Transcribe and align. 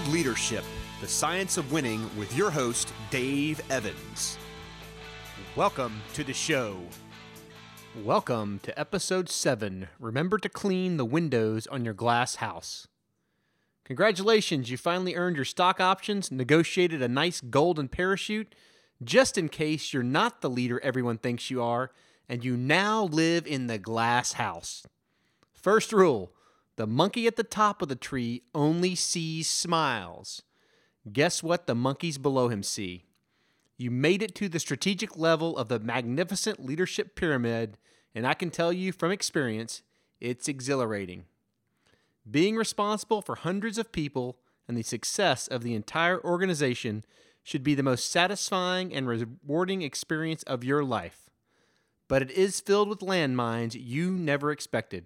Build 0.00 0.12
Leadership 0.12 0.64
The 1.00 1.08
Science 1.08 1.56
of 1.56 1.72
Winning 1.72 2.08
with 2.16 2.34
your 2.36 2.50
host, 2.50 2.92
Dave 3.10 3.60
Evans. 3.70 4.38
Welcome 5.56 6.00
to 6.14 6.24
the 6.24 6.32
show. 6.32 6.78
Welcome 8.04 8.60
to 8.62 8.78
episode 8.78 9.28
7. 9.28 9.88
Remember 9.98 10.38
to 10.38 10.48
clean 10.48 10.96
the 10.96 11.04
windows 11.04 11.66
on 11.66 11.84
your 11.84 11.94
glass 11.94 12.36
house. 12.36 12.86
Congratulations, 13.84 14.70
you 14.70 14.76
finally 14.76 15.16
earned 15.16 15.36
your 15.36 15.44
stock 15.44 15.80
options, 15.80 16.30
negotiated 16.30 17.02
a 17.02 17.08
nice 17.08 17.40
golden 17.40 17.88
parachute, 17.88 18.54
just 19.02 19.36
in 19.36 19.48
case 19.48 19.92
you're 19.92 20.02
not 20.02 20.40
the 20.40 20.50
leader 20.50 20.80
everyone 20.82 21.18
thinks 21.18 21.50
you 21.50 21.62
are, 21.62 21.90
and 22.28 22.44
you 22.44 22.56
now 22.56 23.04
live 23.04 23.46
in 23.46 23.66
the 23.66 23.78
glass 23.78 24.34
house. 24.34 24.86
First 25.52 25.92
rule 25.92 26.32
the 26.80 26.86
monkey 26.86 27.26
at 27.26 27.36
the 27.36 27.44
top 27.44 27.82
of 27.82 27.88
the 27.90 27.94
tree 27.94 28.42
only 28.54 28.94
sees 28.94 29.50
smiles. 29.50 30.40
Guess 31.12 31.42
what 31.42 31.66
the 31.66 31.74
monkeys 31.74 32.16
below 32.16 32.48
him 32.48 32.62
see? 32.62 33.04
You 33.76 33.90
made 33.90 34.22
it 34.22 34.34
to 34.36 34.48
the 34.48 34.58
strategic 34.58 35.14
level 35.14 35.58
of 35.58 35.68
the 35.68 35.78
magnificent 35.78 36.64
leadership 36.64 37.14
pyramid, 37.14 37.76
and 38.14 38.26
I 38.26 38.32
can 38.32 38.48
tell 38.48 38.72
you 38.72 38.92
from 38.92 39.10
experience, 39.10 39.82
it's 40.22 40.48
exhilarating. 40.48 41.24
Being 42.30 42.56
responsible 42.56 43.20
for 43.20 43.34
hundreds 43.34 43.76
of 43.76 43.92
people 43.92 44.38
and 44.66 44.74
the 44.74 44.82
success 44.82 45.48
of 45.48 45.62
the 45.62 45.74
entire 45.74 46.18
organization 46.24 47.04
should 47.42 47.62
be 47.62 47.74
the 47.74 47.82
most 47.82 48.10
satisfying 48.10 48.94
and 48.94 49.06
rewarding 49.06 49.82
experience 49.82 50.44
of 50.44 50.64
your 50.64 50.82
life. 50.82 51.28
But 52.08 52.22
it 52.22 52.30
is 52.30 52.58
filled 52.58 52.88
with 52.88 53.00
landmines 53.00 53.76
you 53.78 54.12
never 54.12 54.50
expected. 54.50 55.04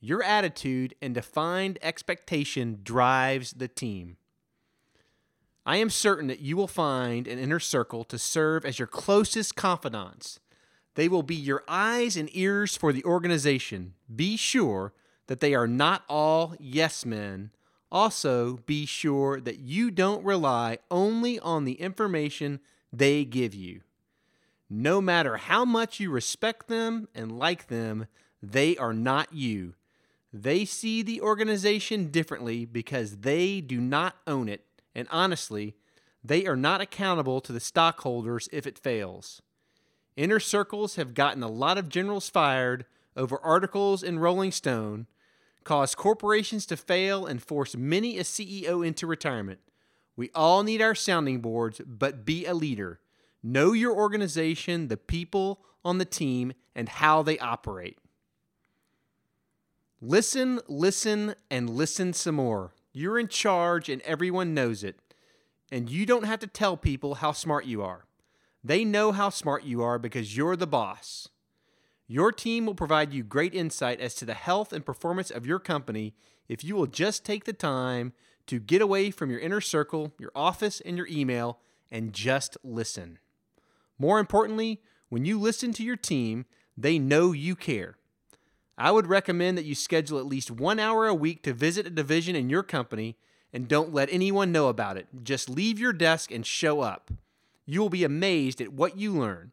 Your 0.00 0.22
attitude 0.22 0.94
and 1.00 1.14
defined 1.14 1.78
expectation 1.82 2.80
drives 2.82 3.52
the 3.52 3.68
team. 3.68 4.16
I 5.64 5.78
am 5.78 5.90
certain 5.90 6.28
that 6.28 6.40
you 6.40 6.56
will 6.56 6.68
find 6.68 7.26
an 7.26 7.38
inner 7.38 7.58
circle 7.58 8.04
to 8.04 8.18
serve 8.18 8.64
as 8.64 8.78
your 8.78 8.86
closest 8.86 9.56
confidants. 9.56 10.38
They 10.94 11.08
will 11.08 11.22
be 11.22 11.34
your 11.34 11.64
eyes 11.66 12.16
and 12.16 12.28
ears 12.32 12.76
for 12.76 12.92
the 12.92 13.04
organization. 13.04 13.94
Be 14.14 14.36
sure 14.36 14.92
that 15.26 15.40
they 15.40 15.54
are 15.54 15.66
not 15.66 16.04
all 16.08 16.54
yes 16.60 17.04
men. 17.04 17.50
Also, 17.90 18.58
be 18.66 18.86
sure 18.86 19.40
that 19.40 19.58
you 19.58 19.90
don't 19.90 20.24
rely 20.24 20.78
only 20.90 21.38
on 21.40 21.64
the 21.64 21.80
information 21.80 22.60
they 22.92 23.24
give 23.24 23.54
you. 23.54 23.80
No 24.68 25.00
matter 25.00 25.36
how 25.36 25.64
much 25.64 26.00
you 26.00 26.10
respect 26.10 26.68
them 26.68 27.08
and 27.14 27.38
like 27.38 27.68
them, 27.68 28.06
they 28.42 28.76
are 28.76 28.92
not 28.92 29.32
you. 29.32 29.74
They 30.32 30.64
see 30.64 31.02
the 31.02 31.20
organization 31.20 32.10
differently 32.10 32.64
because 32.64 33.18
they 33.18 33.60
do 33.60 33.80
not 33.80 34.16
own 34.26 34.48
it, 34.48 34.64
and 34.94 35.08
honestly, 35.10 35.76
they 36.22 36.46
are 36.46 36.56
not 36.56 36.80
accountable 36.80 37.40
to 37.40 37.52
the 37.52 37.60
stockholders 37.60 38.48
if 38.52 38.66
it 38.66 38.78
fails. 38.78 39.40
Inner 40.16 40.40
circles 40.40 40.96
have 40.96 41.14
gotten 41.14 41.42
a 41.42 41.48
lot 41.48 41.78
of 41.78 41.88
generals 41.88 42.28
fired 42.28 42.86
over 43.16 43.38
articles 43.42 44.02
in 44.02 44.18
Rolling 44.18 44.52
Stone, 44.52 45.06
caused 45.64 45.96
corporations 45.96 46.66
to 46.66 46.76
fail, 46.76 47.26
and 47.26 47.42
forced 47.42 47.76
many 47.76 48.18
a 48.18 48.22
CEO 48.22 48.86
into 48.86 49.06
retirement. 49.06 49.60
We 50.16 50.30
all 50.34 50.62
need 50.62 50.80
our 50.80 50.94
sounding 50.94 51.40
boards, 51.40 51.80
but 51.86 52.24
be 52.24 52.46
a 52.46 52.54
leader. 52.54 53.00
Know 53.42 53.72
your 53.72 53.94
organization, 53.94 54.88
the 54.88 54.96
people 54.96 55.60
on 55.84 55.98
the 55.98 56.04
team, 56.04 56.52
and 56.74 56.88
how 56.88 57.22
they 57.22 57.38
operate. 57.38 57.98
Listen, 60.00 60.60
listen, 60.68 61.34
and 61.50 61.70
listen 61.70 62.12
some 62.12 62.34
more. 62.34 62.74
You're 62.92 63.18
in 63.18 63.28
charge 63.28 63.88
and 63.88 64.02
everyone 64.02 64.52
knows 64.52 64.84
it. 64.84 64.98
And 65.72 65.90
you 65.90 66.04
don't 66.04 66.24
have 66.24 66.38
to 66.40 66.46
tell 66.46 66.76
people 66.76 67.16
how 67.16 67.32
smart 67.32 67.64
you 67.64 67.82
are. 67.82 68.04
They 68.62 68.84
know 68.84 69.12
how 69.12 69.30
smart 69.30 69.64
you 69.64 69.82
are 69.82 69.98
because 69.98 70.36
you're 70.36 70.56
the 70.56 70.66
boss. 70.66 71.28
Your 72.06 72.30
team 72.30 72.66
will 72.66 72.74
provide 72.74 73.12
you 73.12 73.24
great 73.24 73.54
insight 73.54 74.00
as 74.00 74.14
to 74.16 74.24
the 74.24 74.34
health 74.34 74.72
and 74.72 74.84
performance 74.84 75.30
of 75.30 75.46
your 75.46 75.58
company 75.58 76.14
if 76.46 76.62
you 76.62 76.76
will 76.76 76.86
just 76.86 77.24
take 77.24 77.44
the 77.44 77.52
time 77.52 78.12
to 78.46 78.60
get 78.60 78.82
away 78.82 79.10
from 79.10 79.30
your 79.30 79.40
inner 79.40 79.60
circle, 79.60 80.12
your 80.18 80.30
office, 80.34 80.80
and 80.80 80.96
your 80.96 81.08
email 81.08 81.58
and 81.90 82.12
just 82.12 82.56
listen. 82.62 83.18
More 83.98 84.18
importantly, 84.18 84.82
when 85.08 85.24
you 85.24 85.40
listen 85.40 85.72
to 85.72 85.82
your 85.82 85.96
team, 85.96 86.44
they 86.76 86.98
know 86.98 87.32
you 87.32 87.56
care. 87.56 87.96
I 88.78 88.90
would 88.90 89.06
recommend 89.06 89.56
that 89.56 89.64
you 89.64 89.74
schedule 89.74 90.18
at 90.18 90.26
least 90.26 90.50
one 90.50 90.78
hour 90.78 91.06
a 91.06 91.14
week 91.14 91.42
to 91.44 91.54
visit 91.54 91.86
a 91.86 91.90
division 91.90 92.36
in 92.36 92.50
your 92.50 92.62
company 92.62 93.16
and 93.52 93.68
don't 93.68 93.94
let 93.94 94.10
anyone 94.12 94.52
know 94.52 94.68
about 94.68 94.98
it. 94.98 95.06
Just 95.22 95.48
leave 95.48 95.78
your 95.78 95.94
desk 95.94 96.30
and 96.30 96.44
show 96.44 96.82
up. 96.82 97.10
You 97.64 97.80
will 97.80 97.88
be 97.88 98.04
amazed 98.04 98.60
at 98.60 98.74
what 98.74 98.98
you 98.98 99.12
learn. 99.12 99.52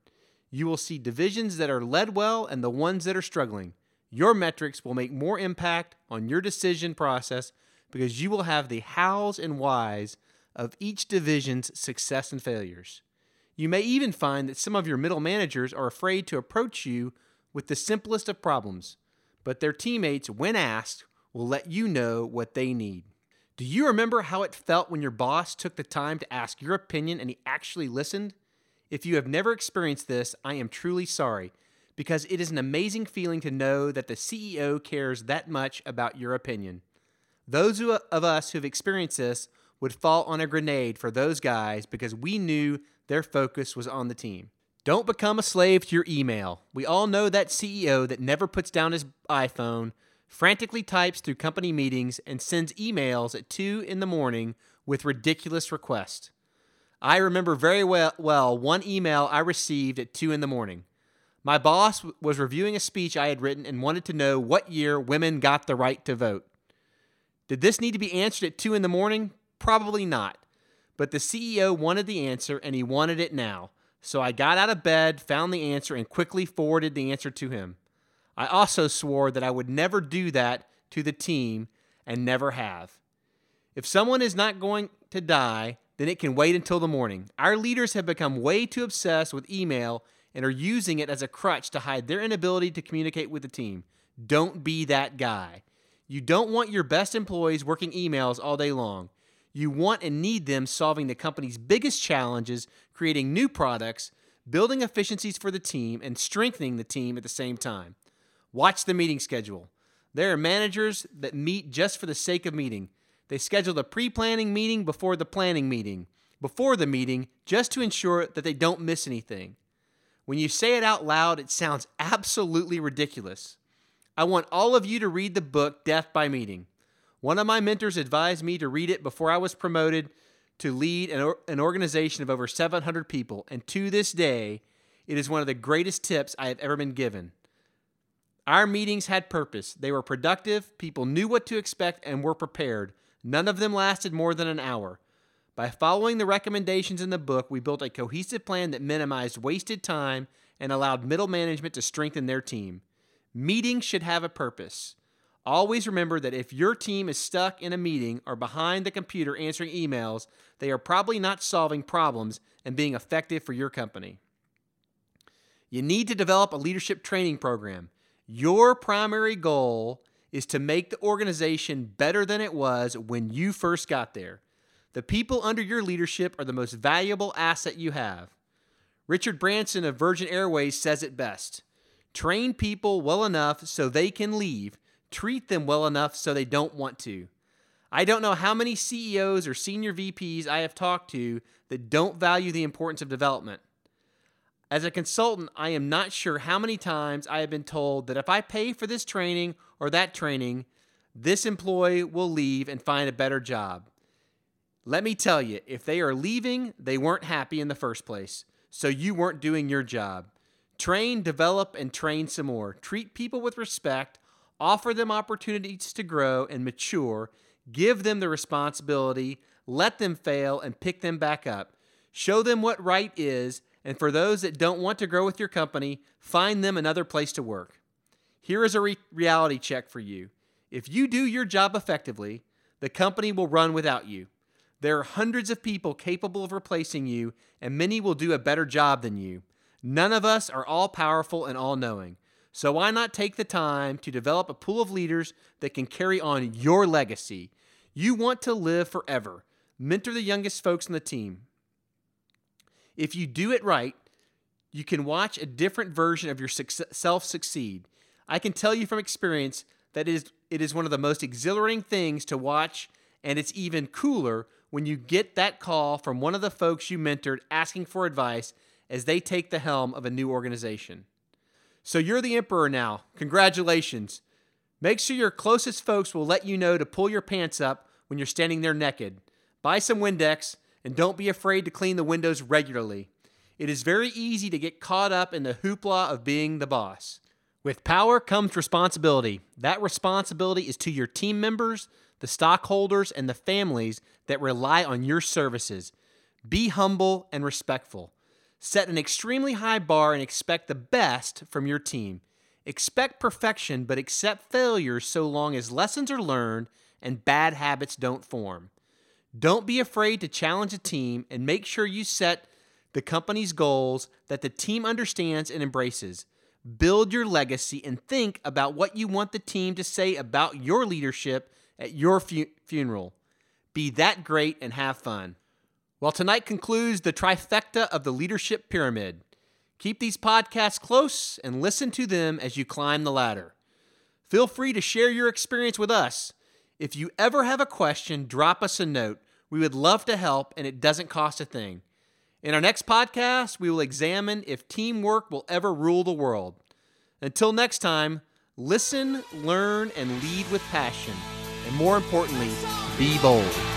You 0.51 0.67
will 0.67 0.77
see 0.77 0.97
divisions 0.97 1.57
that 1.57 1.69
are 1.69 1.83
led 1.83 2.15
well 2.15 2.45
and 2.45 2.61
the 2.61 2.69
ones 2.69 3.05
that 3.05 3.15
are 3.15 3.21
struggling. 3.21 3.73
Your 4.09 4.33
metrics 4.33 4.83
will 4.83 4.93
make 4.93 5.11
more 5.11 5.39
impact 5.39 5.95
on 6.09 6.27
your 6.27 6.41
decision 6.41 6.93
process 6.93 7.53
because 7.91 8.21
you 8.21 8.29
will 8.29 8.43
have 8.43 8.67
the 8.67 8.81
hows 8.81 9.39
and 9.39 9.57
whys 9.57 10.17
of 10.55 10.75
each 10.79 11.07
division's 11.07 11.77
success 11.79 12.31
and 12.31 12.43
failures. 12.43 13.01
You 13.55 13.69
may 13.69 13.81
even 13.81 14.11
find 14.11 14.49
that 14.49 14.57
some 14.57 14.75
of 14.75 14.85
your 14.85 14.97
middle 14.97 15.19
managers 15.19 15.73
are 15.73 15.87
afraid 15.87 16.27
to 16.27 16.37
approach 16.37 16.85
you 16.85 17.13
with 17.53 17.67
the 17.67 17.75
simplest 17.75 18.27
of 18.27 18.41
problems 18.41 18.97
but 19.43 19.59
their 19.59 19.73
teammates, 19.73 20.29
when 20.29 20.55
asked, 20.55 21.05
will 21.33 21.47
let 21.47 21.71
you 21.71 21.87
know 21.87 22.25
what 22.25 22.53
they 22.53 22.73
need. 22.73 23.03
Do 23.55 23.65
you 23.65 23.87
remember 23.87 24.23
how 24.23 24.43
it 24.43 24.55
felt 24.55 24.89
when 24.89 25.01
your 25.01 25.11
boss 25.11 25.53
took 25.53 25.75
the 25.75 25.83
time 25.83 26.17
to 26.19 26.33
ask 26.33 26.61
your 26.61 26.73
opinion 26.73 27.19
and 27.19 27.29
he 27.29 27.37
actually 27.45 27.87
listened? 27.87 28.33
If 28.89 29.05
you 29.05 29.15
have 29.15 29.27
never 29.27 29.51
experienced 29.51 30.07
this, 30.07 30.35
I 30.43 30.55
am 30.55 30.69
truly 30.69 31.05
sorry 31.05 31.51
because 31.95 32.25
it 32.25 32.41
is 32.41 32.49
an 32.49 32.57
amazing 32.57 33.05
feeling 33.05 33.39
to 33.41 33.51
know 33.51 33.91
that 33.91 34.07
the 34.07 34.15
CEO 34.15 34.83
cares 34.83 35.23
that 35.23 35.49
much 35.49 35.81
about 35.85 36.17
your 36.17 36.33
opinion. 36.33 36.81
Those 37.47 37.79
of 37.79 38.23
us 38.23 38.51
who've 38.51 38.65
experienced 38.65 39.17
this 39.17 39.47
would 39.79 39.93
fall 39.93 40.23
on 40.23 40.41
a 40.41 40.47
grenade 40.47 40.97
for 40.97 41.11
those 41.11 41.39
guys 41.39 41.85
because 41.85 42.15
we 42.15 42.37
knew 42.39 42.79
their 43.07 43.21
focus 43.21 43.75
was 43.75 43.87
on 43.87 44.07
the 44.07 44.15
team. 44.15 44.49
Don't 44.83 45.07
become 45.07 45.39
a 45.39 45.43
slave 45.43 45.85
to 45.85 45.95
your 45.95 46.05
email. 46.07 46.61
We 46.73 46.85
all 46.85 47.07
know 47.07 47.29
that 47.29 47.47
CEO 47.47 48.05
that 48.07 48.19
never 48.19 48.47
puts 48.47 48.69
down 48.69 48.91
his 48.91 49.05
iPhone, 49.29 49.93
frantically 50.27 50.83
types 50.83 51.21
through 51.21 51.35
company 51.35 51.71
meetings, 51.71 52.19
and 52.27 52.41
sends 52.41 52.73
emails 52.73 53.33
at 53.33 53.49
2 53.49 53.85
in 53.87 54.01
the 54.01 54.05
morning 54.05 54.55
with 54.85 55.05
ridiculous 55.05 55.71
requests. 55.71 56.31
I 57.01 57.17
remember 57.17 57.55
very 57.55 57.83
well, 57.83 58.13
well 58.17 58.57
one 58.57 58.85
email 58.85 59.29
I 59.31 59.39
received 59.39 59.99
at 59.99 60.13
2 60.13 60.33
in 60.33 60.41
the 60.41 60.47
morning. 60.47 60.83
My 61.45 61.57
boss 61.57 62.05
was 62.21 62.39
reviewing 62.39 62.75
a 62.75 62.81
speech 62.81 63.15
I 63.15 63.27
had 63.27 63.41
written 63.41 63.65
and 63.65 63.81
wanted 63.81 64.03
to 64.05 64.13
know 64.13 64.37
what 64.39 64.71
year 64.71 64.99
women 64.99 65.39
got 65.39 65.65
the 65.65 65.75
right 65.75 66.03
to 66.05 66.15
vote. 66.15 66.45
Did 67.47 67.61
this 67.61 67.79
need 67.79 67.91
to 67.91 67.99
be 67.99 68.13
answered 68.13 68.47
at 68.47 68.57
2 68.57 68.73
in 68.73 68.81
the 68.81 68.89
morning? 68.89 69.31
Probably 69.59 70.05
not. 70.05 70.37
But 70.97 71.11
the 71.11 71.17
CEO 71.17 71.77
wanted 71.77 72.05
the 72.05 72.25
answer 72.25 72.57
and 72.57 72.75
he 72.75 72.83
wanted 72.83 73.19
it 73.19 73.33
now. 73.33 73.71
So 74.05 74.21
I 74.21 74.33
got 74.33 74.57
out 74.57 74.69
of 74.69 74.83
bed, 74.83 75.21
found 75.21 75.53
the 75.53 75.71
answer, 75.73 75.95
and 75.95 76.07
quickly 76.07 76.45
forwarded 76.45 76.93
the 76.93 77.11
answer 77.11 77.31
to 77.31 77.49
him. 77.49 77.77
I 78.35 78.47
also 78.47 78.89
swore 78.89 79.31
that 79.31 79.43
I 79.43 79.49
would 79.49 79.69
never 79.69 80.01
do 80.01 80.29
that 80.31 80.67
to 80.91 81.03
the 81.03 81.13
team 81.13 81.69
and 82.05 82.25
never 82.25 82.51
have. 82.51 82.99
If 83.75 83.85
someone 83.85 84.21
is 84.21 84.35
not 84.35 84.59
going 84.59 84.89
to 85.11 85.21
die, 85.21 85.77
then 85.95 86.09
it 86.09 86.19
can 86.19 86.35
wait 86.35 86.53
until 86.53 86.81
the 86.81 86.87
morning. 86.87 87.29
Our 87.39 87.55
leaders 87.55 87.93
have 87.93 88.05
become 88.05 88.41
way 88.41 88.65
too 88.65 88.83
obsessed 88.83 89.33
with 89.33 89.49
email 89.49 90.03
and 90.35 90.43
are 90.43 90.49
using 90.49 90.99
it 90.99 91.09
as 91.09 91.21
a 91.21 91.27
crutch 91.27 91.69
to 91.69 91.79
hide 91.79 92.07
their 92.07 92.19
inability 92.19 92.71
to 92.71 92.81
communicate 92.81 93.29
with 93.29 93.41
the 93.41 93.47
team. 93.47 93.85
Don't 94.23 94.65
be 94.65 94.83
that 94.85 95.15
guy. 95.15 95.63
You 96.07 96.19
don't 96.19 96.51
want 96.51 96.71
your 96.71 96.83
best 96.83 97.15
employees 97.15 97.63
working 97.63 97.91
emails 97.93 98.37
all 98.43 98.57
day 98.57 98.73
long. 98.73 99.09
You 99.53 99.69
want 99.69 100.03
and 100.03 100.21
need 100.21 100.47
them 100.47 100.65
solving 100.65 101.05
the 101.05 101.15
company's 101.15 101.59
biggest 101.59 102.01
challenges, 102.01 102.67
creating 102.93 103.33
new 103.33 103.49
products, 103.49 104.11
building 104.49 104.81
efficiencies 104.81 105.37
for 105.37 105.51
the 105.51 105.59
team, 105.59 106.01
and 106.03 106.17
strengthening 106.17 106.77
the 106.77 106.83
team 106.83 107.17
at 107.17 107.23
the 107.23 107.29
same 107.29 107.57
time. 107.57 107.95
Watch 108.51 108.85
the 108.85 108.93
meeting 108.93 109.19
schedule. 109.19 109.69
There 110.13 110.31
are 110.31 110.37
managers 110.37 111.07
that 111.17 111.33
meet 111.33 111.71
just 111.71 111.97
for 111.97 112.05
the 112.05 112.15
sake 112.15 112.45
of 112.45 112.53
meeting. 112.53 112.89
They 113.29 113.37
schedule 113.37 113.73
the 113.73 113.83
pre 113.83 114.09
planning 114.09 114.53
meeting 114.53 114.85
before 114.85 115.15
the 115.15 115.25
planning 115.25 115.67
meeting, 115.67 116.07
before 116.39 116.75
the 116.75 116.85
meeting, 116.85 117.29
just 117.45 117.71
to 117.71 117.81
ensure 117.81 118.27
that 118.27 118.43
they 118.43 118.53
don't 118.53 118.81
miss 118.81 119.07
anything. 119.07 119.55
When 120.25 120.37
you 120.37 120.47
say 120.47 120.77
it 120.77 120.83
out 120.83 121.05
loud, 121.05 121.39
it 121.39 121.49
sounds 121.49 121.87
absolutely 121.99 122.79
ridiculous. 122.79 123.57
I 124.15 124.23
want 124.25 124.47
all 124.51 124.75
of 124.75 124.85
you 124.85 124.99
to 124.99 125.07
read 125.07 125.33
the 125.33 125.41
book 125.41 125.83
Death 125.83 126.09
by 126.13 126.29
Meeting. 126.29 126.67
One 127.19 127.39
of 127.39 127.47
my 127.47 127.59
mentors 127.59 127.97
advised 127.97 128.43
me 128.43 128.57
to 128.59 128.67
read 128.67 128.89
it 128.89 129.01
before 129.01 129.31
I 129.31 129.37
was 129.37 129.55
promoted 129.55 130.09
to 130.63 130.71
lead 130.71 131.09
an, 131.09 131.19
or- 131.19 131.39
an 131.49 131.59
organization 131.59 132.23
of 132.23 132.29
over 132.29 132.47
700 132.47 133.09
people, 133.09 133.45
and 133.49 133.67
to 133.67 133.89
this 133.89 134.13
day, 134.13 134.61
it 135.05 135.17
is 135.17 135.29
one 135.29 135.41
of 135.41 135.47
the 135.47 135.53
greatest 135.53 136.05
tips 136.05 136.37
I 136.39 136.47
have 136.47 136.59
ever 136.59 136.77
been 136.77 136.93
given. 136.93 137.33
Our 138.47 138.65
meetings 138.65 139.07
had 139.07 139.29
purpose. 139.29 139.73
They 139.73 139.91
were 139.91 140.01
productive, 140.01 140.77
people 140.77 141.05
knew 141.05 141.27
what 141.27 141.45
to 141.47 141.57
expect 141.57 142.05
and 142.05 142.23
were 142.23 142.33
prepared. 142.33 142.93
None 143.25 143.49
of 143.49 143.59
them 143.59 143.73
lasted 143.73 144.13
more 144.13 144.33
than 144.33 144.47
an 144.47 144.61
hour. 144.61 145.01
By 145.53 145.69
following 145.69 146.17
the 146.17 146.25
recommendations 146.25 147.01
in 147.01 147.09
the 147.09 147.17
book, 147.17 147.51
we 147.51 147.59
built 147.59 147.81
a 147.81 147.89
cohesive 147.89 148.45
plan 148.45 148.71
that 148.71 148.81
minimized 148.81 149.37
wasted 149.37 149.83
time 149.83 150.29
and 150.61 150.71
allowed 150.71 151.03
middle 151.03 151.27
management 151.27 151.73
to 151.73 151.81
strengthen 151.81 152.25
their 152.25 152.41
team. 152.41 152.83
Meetings 153.33 153.83
should 153.83 154.03
have 154.03 154.23
a 154.23 154.29
purpose. 154.29 154.95
Always 155.45 155.87
remember 155.87 156.19
that 156.21 156.33
if 156.33 156.53
your 156.53 156.73
team 156.73 157.09
is 157.09 157.17
stuck 157.17 157.61
in 157.61 157.73
a 157.73 157.77
meeting 157.77 158.21
or 158.25 158.35
behind 158.35 158.85
the 158.85 158.91
computer 158.91 159.35
answering 159.35 159.71
emails, 159.71 160.27
they 160.59 160.71
are 160.71 160.77
probably 160.77 161.19
not 161.19 161.43
solving 161.43 161.83
problems 161.83 162.39
and 162.63 162.75
being 162.75 162.95
effective 162.95 163.43
for 163.43 163.51
your 163.51 163.69
company. 163.69 164.19
You 165.69 165.81
need 165.81 166.07
to 166.07 166.15
develop 166.15 166.53
a 166.53 166.57
leadership 166.57 167.03
training 167.03 167.39
program. 167.39 167.89
Your 168.25 168.73
primary 168.73 169.35
goal 169.35 170.01
is 170.31 170.45
to 170.47 170.59
make 170.59 170.89
the 170.89 171.01
organization 171.01 171.91
better 171.97 172.25
than 172.25 172.41
it 172.41 172.53
was 172.53 172.97
when 172.97 173.29
you 173.29 173.51
first 173.51 173.87
got 173.87 174.13
there. 174.13 174.41
The 174.93 175.03
people 175.03 175.41
under 175.43 175.61
your 175.61 175.83
leadership 175.83 176.35
are 176.39 176.45
the 176.45 176.53
most 176.53 176.73
valuable 176.73 177.33
asset 177.35 177.77
you 177.77 177.91
have. 177.91 178.29
Richard 179.07 179.39
Branson 179.39 179.83
of 179.83 179.97
Virgin 179.97 180.27
Airways 180.27 180.79
says 180.79 181.03
it 181.03 181.17
best 181.17 181.63
train 182.13 182.53
people 182.53 183.01
well 183.01 183.25
enough 183.25 183.65
so 183.65 183.89
they 183.89 184.11
can 184.11 184.37
leave, 184.37 184.77
treat 185.13 185.47
them 185.47 185.65
well 185.65 185.87
enough 185.87 186.15
so 186.15 186.33
they 186.33 186.45
don't 186.45 186.73
want 186.73 186.99
to. 186.99 187.27
I 187.91 188.05
don't 188.05 188.23
know 188.23 188.33
how 188.33 188.53
many 188.53 188.75
CEOs 188.75 189.47
or 189.47 189.53
senior 189.53 189.93
VPs 189.93 190.47
I 190.47 190.59
have 190.59 190.73
talked 190.73 191.11
to 191.11 191.41
that 191.69 191.89
don't 191.89 192.19
value 192.19 192.51
the 192.51 192.63
importance 192.63 193.01
of 193.01 193.09
development. 193.09 193.61
As 194.71 194.83
a 194.83 194.89
consultant, 194.89 195.51
I 195.55 195.69
am 195.69 195.87
not 195.87 196.11
sure 196.11 196.39
how 196.39 196.57
many 196.57 196.77
times 196.77 197.27
I 197.27 197.41
have 197.41 197.51
been 197.51 197.63
told 197.63 198.07
that 198.07 198.17
if 198.17 198.27
I 198.27 198.41
pay 198.41 198.73
for 198.73 198.87
this 198.87 199.05
training 199.05 199.53
or 199.79 199.91
that 199.91 200.15
training, 200.15 200.65
this 201.13 201.45
employee 201.45 202.03
will 202.03 202.31
leave 202.31 202.67
and 202.67 202.81
find 202.81 203.07
a 203.07 203.13
better 203.13 203.39
job. 203.39 203.91
Let 204.85 205.03
me 205.03 205.13
tell 205.13 205.41
you, 205.41 205.59
if 205.67 205.85
they 205.85 206.01
are 206.01 206.15
leaving, 206.15 206.73
they 206.79 206.97
weren't 206.97 207.25
happy 207.25 207.61
in 207.61 207.67
the 207.67 207.75
first 207.75 208.05
place, 208.05 208.45
so 208.71 208.87
you 208.87 209.13
weren't 209.13 209.39
doing 209.39 209.69
your 209.69 209.83
job. 209.83 210.31
Train, 210.79 211.21
develop, 211.21 211.75
and 211.77 211.93
train 211.93 212.27
some 212.27 212.47
more. 212.47 212.73
Treat 212.73 213.13
people 213.13 213.39
with 213.39 213.59
respect, 213.59 214.17
offer 214.63 214.93
them 214.93 215.11
opportunities 215.11 215.91
to 215.91 216.03
grow 216.03 216.47
and 216.49 216.63
mature, 216.63 217.29
give 217.73 218.03
them 218.03 218.21
the 218.21 218.29
responsibility, 218.29 219.37
let 219.67 219.99
them 219.99 220.15
fail, 220.15 220.57
and 220.61 220.79
pick 220.79 221.01
them 221.01 221.17
back 221.17 221.45
up. 221.45 221.73
Show 222.13 222.41
them 222.41 222.61
what 222.61 222.81
right 222.81 223.11
is, 223.17 223.61
and 223.83 223.99
for 223.99 224.09
those 224.09 224.41
that 224.41 224.57
don't 224.57 224.79
want 224.79 224.99
to 224.99 225.07
grow 225.07 225.25
with 225.25 225.37
your 225.37 225.49
company, 225.49 225.99
find 226.17 226.63
them 226.63 226.77
another 226.77 227.03
place 227.03 227.33
to 227.33 227.43
work. 227.43 227.81
Here 228.39 228.63
is 228.63 228.73
a 228.73 228.79
re- 228.79 228.97
reality 229.11 229.59
check 229.59 229.89
for 229.89 229.99
you. 229.99 230.29
If 230.71 230.87
you 230.87 231.09
do 231.09 231.25
your 231.25 231.43
job 231.43 231.75
effectively, 231.75 232.43
the 232.79 232.87
company 232.87 233.33
will 233.33 233.47
run 233.49 233.73
without 233.73 234.07
you. 234.07 234.27
There 234.79 234.97
are 234.97 235.03
hundreds 235.03 235.49
of 235.49 235.61
people 235.61 235.93
capable 235.93 236.41
of 236.41 236.53
replacing 236.53 237.05
you, 237.05 237.33
and 237.59 237.77
many 237.77 237.99
will 237.99 238.15
do 238.15 238.31
a 238.31 238.39
better 238.39 238.65
job 238.65 239.01
than 239.01 239.17
you. 239.17 239.43
None 239.81 240.13
of 240.13 240.23
us 240.23 240.49
are 240.49 240.65
all 240.65 240.87
powerful 240.87 241.45
and 241.45 241.57
all 241.57 241.75
knowing. 241.75 242.15
So 242.55 242.73
why 242.73 242.91
not 242.91 243.13
take 243.13 243.35
the 243.35 243.43
time 243.43 243.97
to 243.97 244.11
develop 244.11 244.47
a 244.47 244.53
pool 244.53 244.79
of 244.79 244.91
leaders 244.91 245.33
that 245.59 245.73
can 245.73 245.87
carry 245.87 246.21
on 246.21 246.53
your 246.53 246.85
legacy? 246.85 247.49
You 247.95 248.13
want 248.13 248.43
to 248.43 248.53
live 248.53 248.87
forever. 248.87 249.43
Mentor 249.79 250.13
the 250.13 250.21
youngest 250.21 250.63
folks 250.63 250.85
on 250.85 250.93
the 250.93 250.99
team. 250.99 251.41
If 252.95 253.15
you 253.15 253.25
do 253.25 253.51
it 253.51 253.63
right, 253.63 253.95
you 254.71 254.83
can 254.83 255.03
watch 255.03 255.39
a 255.39 255.47
different 255.47 255.91
version 255.91 256.29
of 256.29 256.39
yourself 256.39 257.23
succeed. 257.23 257.87
I 258.29 258.37
can 258.37 258.53
tell 258.53 258.75
you 258.75 258.85
from 258.85 258.99
experience 258.99 259.65
that 259.93 260.07
it 260.07 260.13
is, 260.13 260.25
it 260.51 260.61
is 260.61 260.75
one 260.75 260.85
of 260.85 260.91
the 260.91 260.99
most 260.99 261.23
exhilarating 261.23 261.81
things 261.81 262.23
to 262.25 262.37
watch, 262.37 262.87
and 263.23 263.39
it's 263.39 263.51
even 263.55 263.87
cooler 263.87 264.45
when 264.69 264.85
you 264.85 264.95
get 264.95 265.33
that 265.35 265.59
call 265.59 265.97
from 265.97 266.21
one 266.21 266.35
of 266.35 266.41
the 266.41 266.51
folks 266.51 266.91
you 266.91 266.99
mentored 266.99 267.39
asking 267.49 267.85
for 267.85 268.05
advice 268.05 268.53
as 268.91 269.05
they 269.05 269.19
take 269.19 269.49
the 269.49 269.59
helm 269.59 269.93
of 269.95 270.05
a 270.05 270.11
new 270.11 270.29
organization. 270.29 271.05
So 271.83 271.99
you're 271.99 272.21
the 272.21 272.37
emperor 272.37 272.69
now. 272.69 273.01
Congratulations. 273.17 274.21
Make 274.81 274.99
sure 274.99 275.15
your 275.15 275.31
closest 275.31 275.85
folks 275.85 276.15
will 276.15 276.25
let 276.25 276.45
you 276.45 276.57
know 276.57 276.77
to 276.77 276.85
pull 276.85 277.09
your 277.09 277.21
pants 277.21 277.61
up 277.61 277.87
when 278.07 278.17
you're 278.17 278.25
standing 278.25 278.61
there 278.61 278.73
naked. 278.73 279.19
Buy 279.61 279.79
some 279.79 279.99
Windex 279.99 280.55
and 280.83 280.95
don't 280.95 281.17
be 281.17 281.29
afraid 281.29 281.65
to 281.65 281.71
clean 281.71 281.95
the 281.95 282.03
windows 282.03 282.41
regularly. 282.41 283.09
It 283.57 283.69
is 283.69 283.83
very 283.83 284.09
easy 284.09 284.49
to 284.49 284.59
get 284.59 284.79
caught 284.79 285.11
up 285.11 285.33
in 285.33 285.43
the 285.43 285.53
hoopla 285.53 286.09
of 286.09 286.23
being 286.23 286.59
the 286.59 286.67
boss. 286.67 287.19
With 287.63 287.83
power 287.83 288.19
comes 288.19 288.55
responsibility. 288.55 289.41
That 289.57 289.81
responsibility 289.81 290.63
is 290.63 290.75
to 290.77 290.91
your 290.91 291.07
team 291.07 291.39
members, 291.39 291.87
the 292.19 292.27
stockholders, 292.27 293.11
and 293.11 293.29
the 293.29 293.33
families 293.33 294.01
that 294.27 294.41
rely 294.41 294.83
on 294.83 295.03
your 295.03 295.21
services. 295.21 295.93
Be 296.47 296.69
humble 296.69 297.27
and 297.31 297.45
respectful. 297.45 298.11
Set 298.65 298.87
an 298.87 298.97
extremely 298.97 299.53
high 299.53 299.77
bar 299.77 300.13
and 300.13 300.23
expect 300.23 300.69
the 300.69 300.73
best 300.73 301.43
from 301.49 301.67
your 301.67 301.79
team. 301.79 302.21
Expect 302.65 303.19
perfection, 303.19 303.83
but 303.83 303.97
accept 303.97 304.49
failure 304.53 305.01
so 305.01 305.27
long 305.27 305.53
as 305.53 305.69
lessons 305.69 306.09
are 306.09 306.21
learned 306.21 306.67
and 307.01 307.25
bad 307.25 307.55
habits 307.55 307.97
don't 307.97 308.23
form. 308.23 308.69
Don't 309.37 309.65
be 309.65 309.81
afraid 309.81 310.21
to 310.21 310.29
challenge 310.29 310.71
a 310.71 310.77
team 310.77 311.25
and 311.29 311.45
make 311.45 311.65
sure 311.65 311.85
you 311.85 312.05
set 312.05 312.45
the 312.93 313.01
company's 313.01 313.51
goals 313.51 314.07
that 314.29 314.39
the 314.39 314.47
team 314.47 314.85
understands 314.85 315.51
and 315.51 315.61
embraces. 315.61 316.25
Build 316.77 317.11
your 317.11 317.25
legacy 317.25 317.83
and 317.83 318.01
think 318.07 318.39
about 318.45 318.75
what 318.75 318.95
you 318.95 319.09
want 319.09 319.33
the 319.33 319.39
team 319.39 319.75
to 319.75 319.83
say 319.83 320.15
about 320.15 320.63
your 320.63 320.85
leadership 320.85 321.53
at 321.77 321.91
your 321.91 322.21
fu- 322.21 322.45
funeral. 322.65 323.13
Be 323.73 323.89
that 323.89 324.23
great 324.23 324.55
and 324.61 324.71
have 324.71 324.95
fun. 324.95 325.35
Well, 326.03 326.11
tonight 326.11 326.45
concludes 326.45 326.99
the 326.99 327.13
trifecta 327.13 327.87
of 327.87 328.03
the 328.03 328.11
leadership 328.11 328.67
pyramid. 328.67 329.21
Keep 329.79 330.01
these 330.01 330.17
podcasts 330.17 330.77
close 330.77 331.39
and 331.45 331.61
listen 331.61 331.91
to 331.91 332.05
them 332.05 332.41
as 332.41 332.57
you 332.57 332.65
climb 332.65 333.05
the 333.05 333.11
ladder. 333.13 333.55
Feel 334.29 334.45
free 334.45 334.73
to 334.73 334.81
share 334.81 335.09
your 335.09 335.29
experience 335.29 335.79
with 335.79 335.89
us. 335.89 336.33
If 336.77 336.93
you 336.97 337.09
ever 337.17 337.45
have 337.45 337.61
a 337.61 337.65
question, 337.65 338.25
drop 338.27 338.61
us 338.61 338.81
a 338.81 338.85
note. 338.85 339.21
We 339.49 339.61
would 339.61 339.73
love 339.73 340.03
to 340.03 340.17
help, 340.17 340.53
and 340.57 340.67
it 340.67 340.81
doesn't 340.81 341.07
cost 341.09 341.39
a 341.39 341.45
thing. 341.45 341.83
In 342.41 342.53
our 342.53 342.59
next 342.59 342.85
podcast, 342.85 343.61
we 343.61 343.69
will 343.69 343.79
examine 343.79 344.43
if 344.45 344.67
teamwork 344.67 345.31
will 345.31 345.45
ever 345.47 345.73
rule 345.73 346.03
the 346.03 346.11
world. 346.11 346.55
Until 347.21 347.53
next 347.53 347.79
time, 347.79 348.19
listen, 348.57 349.23
learn, 349.31 349.89
and 349.95 350.21
lead 350.21 350.51
with 350.51 350.61
passion 350.63 351.13
and 351.65 351.75
more 351.77 351.95
importantly, 351.95 352.49
be 352.97 353.17
bold. 353.19 353.72